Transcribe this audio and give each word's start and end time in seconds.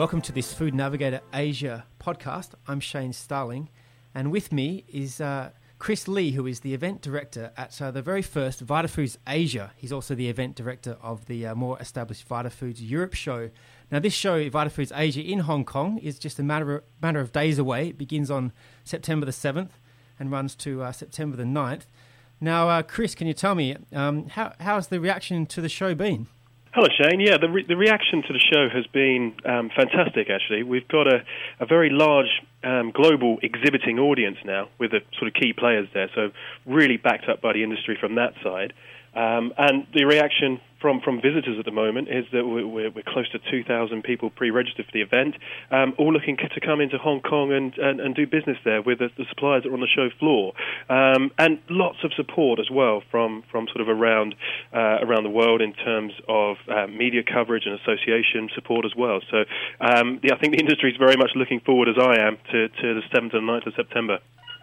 Welcome 0.00 0.22
to 0.22 0.32
this 0.32 0.54
Food 0.54 0.74
Navigator 0.74 1.20
Asia 1.34 1.84
podcast. 2.00 2.52
I'm 2.66 2.80
Shane 2.80 3.12
Starling, 3.12 3.68
and 4.14 4.32
with 4.32 4.50
me 4.50 4.82
is 4.88 5.20
uh, 5.20 5.50
Chris 5.78 6.08
Lee, 6.08 6.30
who 6.30 6.46
is 6.46 6.60
the 6.60 6.72
event 6.72 7.02
director 7.02 7.52
at 7.54 7.82
uh, 7.82 7.90
the 7.90 8.00
very 8.00 8.22
first 8.22 8.66
VitaFoods 8.66 9.18
Asia. 9.28 9.72
He's 9.76 9.92
also 9.92 10.14
the 10.14 10.30
event 10.30 10.56
director 10.56 10.96
of 11.02 11.26
the 11.26 11.48
uh, 11.48 11.54
more 11.54 11.78
established 11.78 12.26
VitaFoods 12.26 12.78
Europe 12.78 13.12
show. 13.12 13.50
Now, 13.90 13.98
this 13.98 14.14
show, 14.14 14.48
VitaFoods 14.48 14.90
Asia 14.98 15.20
in 15.20 15.40
Hong 15.40 15.66
Kong, 15.66 15.98
is 15.98 16.18
just 16.18 16.38
a 16.38 16.42
matter 16.42 16.76
of, 16.76 16.82
matter 17.02 17.20
of 17.20 17.30
days 17.30 17.58
away. 17.58 17.88
It 17.88 17.98
begins 17.98 18.30
on 18.30 18.52
September 18.84 19.26
the 19.26 19.32
7th 19.32 19.72
and 20.18 20.30
runs 20.30 20.54
to 20.54 20.82
uh, 20.82 20.92
September 20.92 21.36
the 21.36 21.44
9th. 21.44 21.82
Now, 22.40 22.70
uh, 22.70 22.82
Chris, 22.82 23.14
can 23.14 23.26
you 23.26 23.34
tell 23.34 23.54
me 23.54 23.76
um, 23.92 24.28
how, 24.28 24.54
how 24.60 24.76
has 24.76 24.86
the 24.86 24.98
reaction 24.98 25.44
to 25.44 25.60
the 25.60 25.68
show 25.68 25.94
been? 25.94 26.26
Hello, 26.72 26.86
Shane. 27.02 27.18
Yeah, 27.18 27.36
the, 27.36 27.48
re- 27.48 27.66
the 27.66 27.76
reaction 27.76 28.22
to 28.22 28.32
the 28.32 28.38
show 28.38 28.68
has 28.72 28.86
been 28.86 29.34
um, 29.44 29.70
fantastic, 29.74 30.30
actually. 30.30 30.62
We've 30.62 30.86
got 30.86 31.08
a, 31.08 31.24
a 31.58 31.66
very 31.66 31.90
large 31.90 32.30
um, 32.62 32.92
global 32.94 33.38
exhibiting 33.42 33.98
audience 33.98 34.36
now 34.44 34.68
with 34.78 34.92
the 34.92 35.00
sort 35.18 35.26
of 35.26 35.34
key 35.34 35.52
players 35.52 35.88
there, 35.94 36.08
so 36.14 36.30
really 36.66 36.96
backed 36.96 37.28
up 37.28 37.42
by 37.42 37.54
the 37.54 37.64
industry 37.64 37.98
from 38.00 38.14
that 38.14 38.34
side. 38.44 38.72
Um, 39.16 39.52
and 39.58 39.84
the 39.92 40.04
reaction 40.04 40.60
from, 40.80 41.00
from 41.00 41.20
visitors 41.20 41.58
at 41.58 41.64
the 41.64 41.70
moment 41.70 42.08
is 42.08 42.24
that 42.32 42.46
we're, 42.46 42.66
we're, 42.66 43.02
close 43.06 43.28
to 43.30 43.38
2,000 43.50 44.02
people 44.02 44.30
pre-registered 44.30 44.86
for 44.86 44.92
the 44.92 45.02
event, 45.02 45.34
um, 45.70 45.94
all 45.98 46.12
looking 46.12 46.36
to 46.36 46.60
come 46.60 46.80
into 46.80 46.98
Hong 46.98 47.20
Kong 47.20 47.52
and, 47.52 47.76
and, 47.78 48.00
and 48.00 48.14
do 48.14 48.26
business 48.26 48.58
there 48.64 48.82
with 48.82 48.98
the, 48.98 49.08
the, 49.16 49.24
suppliers 49.28 49.62
that 49.64 49.70
are 49.70 49.74
on 49.74 49.80
the 49.80 49.88
show 49.88 50.08
floor, 50.18 50.52
um, 50.88 51.30
and 51.38 51.58
lots 51.68 51.98
of 52.04 52.12
support 52.14 52.60
as 52.60 52.70
well 52.70 53.02
from, 53.10 53.42
from 53.50 53.66
sort 53.68 53.80
of 53.80 53.88
around 53.88 54.34
uh, 54.72 54.98
around 55.02 55.24
the 55.24 55.30
world 55.30 55.60
in 55.60 55.72
terms 55.72 56.12
of 56.28 56.56
uh, 56.68 56.86
media 56.86 57.22
coverage 57.22 57.64
and 57.66 57.78
association 57.80 58.48
support 58.54 58.84
as 58.84 58.92
well. 58.96 59.20
So 59.30 59.44
um, 59.80 60.20
yeah, 60.22 60.34
I 60.34 60.38
think 60.38 60.54
the 60.54 60.60
industry 60.60 60.90
is 60.90 60.96
very 60.96 61.16
much 61.16 61.30
looking 61.34 61.60
forward, 61.60 61.88
as 61.88 61.96
I 61.98 62.20
am, 62.20 62.36
to, 62.52 62.68
to 62.68 62.94
the 62.94 63.02
7th 63.12 63.34
and 63.34 63.48
9th 63.48 63.66
of 63.66 63.74
September. 63.76 64.18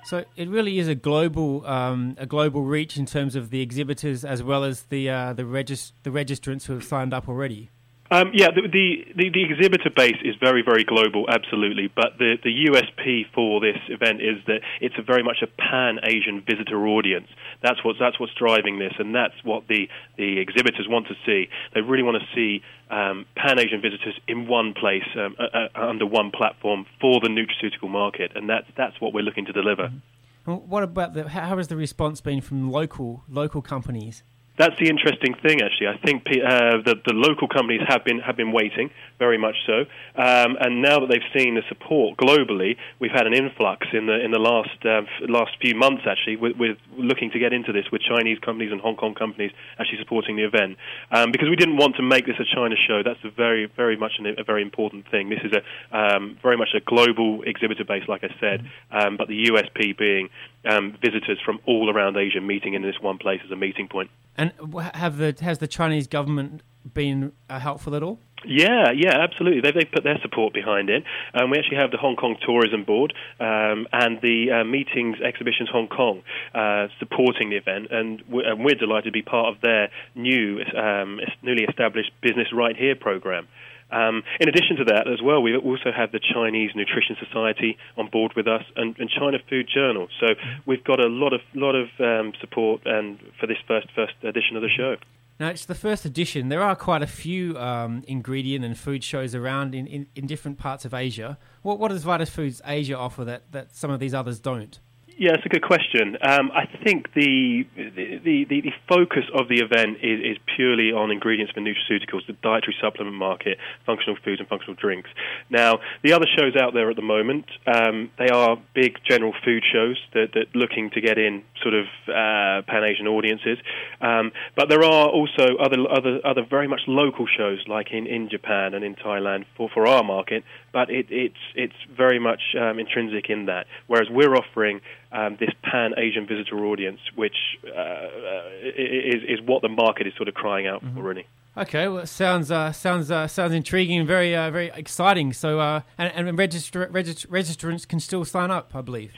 So 0.08 0.24
it 0.38 0.48
really 0.48 0.80
is 0.80 0.88
a 0.88 0.96
global 0.96 1.68
um, 1.68 2.16
a 2.18 2.26
global 2.26 2.62
reach 2.62 2.96
in 2.96 3.06
terms 3.06 3.36
of 3.36 3.50
the 3.50 3.60
exhibitors 3.60 4.24
as 4.24 4.42
well 4.42 4.64
as 4.64 4.84
the 4.84 5.10
uh, 5.10 5.34
the, 5.34 5.44
regist- 5.44 5.92
the 6.04 6.12
registrants 6.12 6.64
who 6.64 6.76
have 6.76 6.86
signed 6.86 7.14
up 7.14 7.28
already. 7.28 7.72
Um, 8.10 8.32
yeah, 8.34 8.48
the, 8.56 8.62
the, 8.62 9.04
the, 9.16 9.30
the, 9.30 9.44
exhibitor 9.44 9.90
base 9.94 10.16
is 10.24 10.36
very, 10.40 10.64
very 10.64 10.86
global, 10.86 11.26
absolutely. 11.28 11.92
But 11.94 12.18
the, 12.18 12.38
the 12.42 12.72
USP 12.72 13.26
for 13.34 13.60
this 13.60 13.78
event 13.90 14.22
is 14.22 14.38
that 14.48 14.62
it's 14.80 14.96
very 15.06 15.24
much 15.24 15.44
a 15.44 15.48
pan 15.48 16.00
Asian 16.04 16.42
visitor 16.42 16.88
audience. 16.88 17.28
That's 17.62 17.84
what's, 17.84 18.00
that's 18.00 18.18
what's 18.18 18.34
driving 18.36 18.80
this, 18.80 18.94
and 18.98 19.14
that's 19.14 19.36
what 19.44 19.68
the, 19.68 19.90
the 20.18 20.40
exhibitors 20.40 20.88
want 20.88 21.08
to 21.08 21.16
see. 21.26 21.50
They 21.74 21.82
really 21.82 22.04
want 22.04 22.18
to 22.24 22.28
see 22.34 22.64
um, 22.90 23.26
pan 23.36 23.60
Asian 23.60 23.82
visitors 23.82 24.18
in 24.28 24.48
one 24.48 24.74
place, 24.74 25.04
um, 25.18 25.36
uh, 25.38 25.68
uh, 25.76 25.90
under 25.90 26.06
one 26.06 26.32
platform 26.32 26.86
for 27.02 27.20
the 27.20 27.28
nutraceutical 27.28 27.90
market, 27.90 28.32
and 28.36 28.50
that's, 28.50 28.68
that's 28.78 29.02
what 29.02 29.14
we're 29.14 29.24
looking 29.24 29.46
to 29.46 29.54
deliver. 29.54 29.92
What 30.46 30.84
about 30.84 31.14
the, 31.14 31.28
how 31.28 31.58
has 31.58 31.68
the 31.68 31.76
response 31.76 32.22
been 32.22 32.40
from 32.40 32.72
local, 32.72 33.26
local 33.28 33.62
companies? 33.62 34.24
That's 34.58 34.78
the 34.80 34.90
interesting 34.90 35.36
thing, 35.36 35.62
actually. 35.62 35.88
I 35.88 35.98
think 36.04 36.24
uh, 36.28 36.82
the, 36.84 36.96
the 37.06 37.14
local 37.14 37.48
companies 37.48 37.82
have 37.88 38.04
been 38.04 38.20
have 38.20 38.36
been 38.36 38.52
waiting 38.52 38.90
very 39.20 39.38
much 39.38 39.56
so, 39.66 39.86
um, 40.16 40.58
and 40.60 40.82
now 40.82 41.00
that 41.00 41.10
they've 41.10 41.32
seen 41.34 41.56
the 41.56 41.62
support 41.70 42.18
globally, 42.18 42.76
we've 43.00 43.12
had 43.12 43.28
an 43.28 43.34
influx 43.34 43.88
in 43.94 44.08
the 44.08 44.20
in 44.20 44.32
the 44.32 44.40
last 44.40 44.78
uh, 44.84 45.02
last 45.30 45.52
few 45.62 45.76
months 45.76 46.04
actually, 46.10 46.38
with, 46.38 46.58
with, 46.58 46.78
looking 46.98 47.30
to 47.32 47.40
get 47.40 47.54
into 47.54 47.72
this 47.72 47.86
with 47.92 48.02
Chinese 48.02 48.40
companies 48.40 48.72
and 48.72 48.82
Hong 48.82 48.96
Kong 48.96 49.14
companies 49.14 49.52
actually 49.80 50.00
supporting 50.00 50.36
the 50.36 50.44
event, 50.44 50.78
um, 51.12 51.32
because 51.32 51.50
we 51.50 51.56
didn't 51.56 51.78
want 51.78 51.96
to 51.98 52.04
make 52.04 52.26
this 52.26 52.38
a 52.40 52.56
China 52.56 52.76
show. 52.88 53.04
That's 53.04 53.24
a 53.24 53.30
very 53.30 53.68
very 53.76 53.96
much 53.96 54.14
an, 54.18 54.26
a 54.38 54.44
very 54.44 54.64
important 54.64 55.10
thing. 55.12 55.30
This 55.30 55.42
is 55.44 55.54
a 55.54 55.62
um, 55.96 56.38
very 56.42 56.58
much 56.58 56.70
a 56.76 56.80
global 56.80 57.44
exhibitor 57.44 57.86
base, 57.86 58.08
like 58.08 58.24
I 58.24 58.34
said, 58.40 58.66
um, 58.92 59.18
but 59.18 59.28
the 59.28 59.52
USP 59.54 59.98
being 59.98 60.30
um, 60.68 60.98
visitors 61.02 61.40
from 61.44 61.60
all 61.66 61.94
around 61.94 62.18
Asia 62.18 62.42
meeting 62.42 62.74
in 62.74 62.82
this 62.82 62.96
one 63.02 63.18
place 63.18 63.40
as 63.46 63.52
a 63.52 63.56
meeting 63.56 63.88
point. 63.88 64.10
And 64.38 64.52
have 64.94 65.18
the 65.18 65.36
has 65.42 65.58
the 65.58 65.68
Chinese 65.68 66.08
government 66.08 66.62
been 66.94 67.32
uh, 67.50 67.60
helpful 67.60 67.96
at 67.96 68.04
all? 68.04 68.20
Yeah, 68.46 68.92
yeah, 68.96 69.18
absolutely. 69.20 69.62
They 69.62 69.72
they 69.72 69.86
put 69.86 70.04
their 70.04 70.20
support 70.22 70.54
behind 70.54 70.90
it. 70.90 71.04
Um, 71.34 71.50
we 71.50 71.58
actually 71.58 71.78
have 71.78 71.92
the 71.92 71.98
Hong 71.98 72.16
Kong 72.16 72.36
Tourism 72.46 72.84
Board 72.84 73.14
um, 73.40 73.88
and 73.92 74.22
the 74.22 74.62
uh, 74.62 74.64
Meetings 74.64 75.18
Exhibitions 75.24 75.70
Hong 75.72 75.88
Kong 75.88 76.22
uh, 76.54 76.88
supporting 77.00 77.50
the 77.50 77.58
event, 77.58 77.88
and 77.92 78.22
we're, 78.30 78.52
and 78.52 78.64
we're, 78.64 78.76
delighted 78.76 79.06
to 79.06 79.12
be 79.12 79.24
part 79.24 79.56
of 79.56 79.62
their 79.62 79.90
new, 80.14 80.62
um, 80.78 81.20
newly 81.42 81.64
established 81.64 82.12
Business 82.22 82.48
Right 82.54 82.76
Here 82.76 82.96
program. 82.96 83.48
Um, 83.92 84.24
in 84.40 84.50
addition 84.50 84.76
to 84.78 84.86
that, 84.86 85.08
as 85.08 85.22
well, 85.22 85.42
we 85.42 85.56
also 85.56 85.92
have 85.96 86.12
the 86.12 86.20
Chinese 86.20 86.72
Nutrition 86.76 87.16
Society 87.24 87.78
on 87.98 88.10
board 88.10 88.34
with 88.36 88.48
us, 88.48 88.64
and, 88.76 88.98
and 89.00 89.10
China 89.10 89.38
Food 89.50 89.70
Journal. 89.74 90.08
So 90.20 90.28
we've 90.66 90.84
got 90.84 91.00
a 91.00 91.08
lot 91.08 91.34
of 91.34 91.42
lot 91.54 91.76
of 91.76 91.88
um, 92.00 92.34
support 92.42 92.82
and 92.86 93.20
for 93.40 93.48
this 93.48 93.58
first 93.68 93.88
first 93.96 94.14
edition 94.24 94.56
of 94.56 94.62
the 94.62 94.70
show. 94.70 94.98
Now 95.40 95.50
it's 95.50 95.66
the 95.66 95.76
first 95.76 96.04
edition. 96.04 96.50
There 96.50 96.64
are 96.64 96.76
quite 96.76 97.04
a 97.04 97.08
few 97.08 97.58
um, 97.58 98.04
ingredient 98.08 98.66
and 98.66 98.78
food 98.78 99.04
shows 99.04 99.36
around 99.36 99.76
in, 99.76 99.86
in, 99.86 100.08
in, 100.16 100.26
different 100.26 100.58
parts 100.58 100.84
of 100.84 100.94
Asia. 100.96 101.38
What 101.62 101.80
what 101.80 101.90
does 101.90 102.04
VitaFoods 102.04 102.62
Asia 102.66 102.98
offer 102.98 103.24
that, 103.24 103.52
that 103.52 103.76
some 103.76 103.92
of 103.92 104.00
these 104.00 104.16
others 104.16 104.40
don't? 104.40 104.80
Yeah, 105.20 105.32
it's 105.34 105.46
a 105.48 105.50
good 105.50 105.64
question. 105.64 106.16
Um, 106.22 106.52
I 106.54 106.68
think 106.84 107.12
the, 107.16 107.66
the, 107.76 108.46
the, 108.46 108.62
the, 108.62 108.72
focus 108.88 109.24
of 109.34 109.48
the 109.50 109.62
event 109.66 109.98
is, 110.04 110.22
is 110.22 110.38
purely 110.56 110.92
on 110.92 111.10
ingredients 111.10 111.52
for 111.54 111.60
nutraceuticals, 111.60 112.28
the 112.28 112.34
dietary 112.44 112.76
supplement 112.80 113.16
market, 113.16 113.58
functional 113.84 114.16
foods, 114.24 114.40
and 114.40 114.48
functional 114.48 114.76
drinks. 114.76 115.10
Now, 115.50 115.80
the 116.04 116.14
other 116.14 116.28
shows 116.38 116.56
out 116.56 116.76
there 116.76 116.92
at 116.92 116.96
the 116.96 117.02
moment, 117.02 117.46
um, 117.66 118.12
they 118.20 118.30
are 118.30 118.62
big 118.76 119.00
general 119.10 119.34
food 119.44 119.64
shows 119.74 119.98
that, 120.14 120.34
that 120.36 120.56
looking 120.56 120.92
to 120.92 121.02
get 121.02 121.18
in 121.18 121.42
sort 121.64 121.74
of 121.74 121.86
uh, 122.08 122.62
Pan 122.70 122.84
Asian 122.84 123.08
audiences. 123.08 123.58
Um, 124.00 124.32
but 124.56 124.70
there 124.70 124.84
are 124.84 125.08
also 125.10 125.58
other, 125.60 125.78
other, 125.90 126.20
other 126.24 126.46
very 126.48 126.68
much 126.68 126.82
local 126.86 127.26
shows, 127.26 127.64
like 127.68 127.92
in, 127.92 128.06
in 128.06 128.30
Japan 128.30 128.76
and 128.76 128.86
in 128.86 128.94
Thailand, 128.94 129.46
for, 129.56 129.68
for 129.74 129.88
our 129.88 130.04
market, 130.04 130.44
but 130.72 130.92
it, 130.92 131.08
it's, 131.10 131.42
it's 131.56 131.74
very 131.96 132.20
much 132.20 132.42
um, 132.56 132.78
intrinsic 132.78 133.32
in 133.32 133.48
that. 133.48 133.66
Whereas 133.88 134.10
we're 134.12 134.36
offering 134.36 134.80
um, 135.12 135.38
this 135.40 135.52
pan 135.64 135.94
Asian 135.98 136.28
visitor 136.28 136.66
audience, 136.66 137.00
which 137.16 137.36
uh, 137.66 137.80
uh, 137.80 138.42
is, 138.64 139.24
is 139.28 139.42
what 139.46 139.62
the 139.62 139.70
market 139.70 140.08
is 140.08 140.14
sort 140.16 140.28
of 140.28 140.34
crying 140.34 140.68
out 140.68 140.84
mm-hmm. 140.84 140.96
for, 140.98 141.04
really. 141.04 141.26
Okay, 141.58 141.88
well, 141.88 142.04
it 142.04 142.08
sounds 142.08 142.52
uh, 142.52 142.72
sounds 142.72 143.10
uh, 143.10 143.28
sounds 143.28 143.52
intriguing 143.52 143.98
and 143.98 144.08
very 144.08 144.36
uh, 144.36 144.52
very 144.52 144.72
exciting. 144.76 145.34
So, 145.34 145.60
uh, 145.60 145.82
and, 145.98 146.28
and 146.28 146.38
register, 146.38 146.88
register, 146.92 147.28
registrants 147.30 147.88
can 147.88 148.00
still 148.00 148.26
sign 148.26 148.52
up, 148.52 148.76
I 148.76 148.82
believe. 148.82 149.12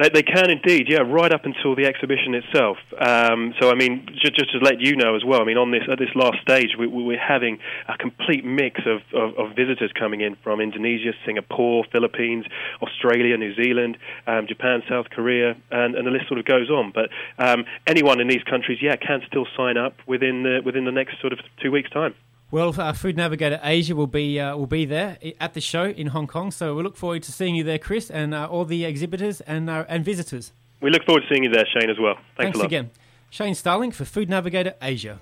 They, 0.00 0.08
they 0.08 0.22
can 0.22 0.48
indeed, 0.48 0.86
yeah, 0.88 1.00
right 1.00 1.30
up 1.30 1.44
until 1.44 1.76
the 1.76 1.84
exhibition 1.84 2.34
itself. 2.34 2.78
Um, 2.98 3.52
so, 3.60 3.70
I 3.70 3.74
mean, 3.74 4.06
just, 4.14 4.34
just 4.34 4.50
to 4.52 4.58
let 4.58 4.80
you 4.80 4.96
know 4.96 5.14
as 5.14 5.22
well, 5.24 5.42
I 5.42 5.44
mean, 5.44 5.58
on 5.58 5.70
this 5.72 5.82
at 5.92 5.98
this 5.98 6.08
last 6.14 6.38
stage, 6.40 6.70
we, 6.78 6.86
we're 6.86 7.18
having 7.20 7.58
a 7.86 7.98
complete 7.98 8.42
mix 8.42 8.80
of, 8.86 9.02
of, 9.12 9.36
of 9.38 9.54
visitors 9.54 9.92
coming 9.98 10.22
in 10.22 10.36
from 10.42 10.58
Indonesia, 10.60 11.12
Singapore, 11.26 11.84
Philippines, 11.92 12.46
Australia, 12.80 13.36
New 13.36 13.54
Zealand, 13.54 13.98
um, 14.26 14.46
Japan, 14.46 14.82
South 14.88 15.10
Korea, 15.10 15.54
and, 15.70 15.94
and 15.94 16.06
the 16.06 16.10
list 16.10 16.28
sort 16.28 16.40
of 16.40 16.46
goes 16.46 16.70
on. 16.70 16.92
But 16.94 17.10
um, 17.38 17.66
anyone 17.86 18.20
in 18.20 18.28
these 18.28 18.42
countries, 18.44 18.78
yeah, 18.80 18.96
can 18.96 19.20
still 19.26 19.46
sign 19.54 19.76
up 19.76 19.96
within 20.06 20.44
the, 20.44 20.62
within 20.64 20.86
the 20.86 20.92
next 20.92 21.20
sort 21.20 21.34
of 21.34 21.40
two 21.62 21.70
weeks' 21.70 21.90
time. 21.90 22.14
Well, 22.52 22.74
uh, 22.80 22.92
Food 22.92 23.16
Navigator 23.16 23.60
Asia 23.62 23.94
will 23.94 24.08
be 24.08 24.40
uh, 24.40 24.56
will 24.56 24.66
be 24.66 24.84
there 24.84 25.18
at 25.38 25.54
the 25.54 25.60
show 25.60 25.84
in 25.84 26.08
Hong 26.08 26.26
Kong. 26.26 26.50
So 26.50 26.74
we 26.74 26.82
look 26.82 26.96
forward 26.96 27.22
to 27.22 27.32
seeing 27.32 27.54
you 27.54 27.62
there, 27.62 27.78
Chris, 27.78 28.10
and 28.10 28.34
uh, 28.34 28.48
all 28.50 28.64
the 28.64 28.84
exhibitors 28.84 29.40
and 29.42 29.70
uh, 29.70 29.84
and 29.88 30.04
visitors. 30.04 30.52
We 30.80 30.90
look 30.90 31.04
forward 31.04 31.20
to 31.20 31.26
seeing 31.28 31.44
you 31.44 31.50
there, 31.50 31.66
Shane, 31.72 31.90
as 31.90 31.98
well. 32.00 32.16
Thanks, 32.36 32.58
Thanks 32.58 32.60
again. 32.60 32.90
Shane 33.30 33.54
Starling 33.54 33.92
for 33.92 34.04
Food 34.04 34.28
Navigator 34.28 34.74
Asia. 34.82 35.20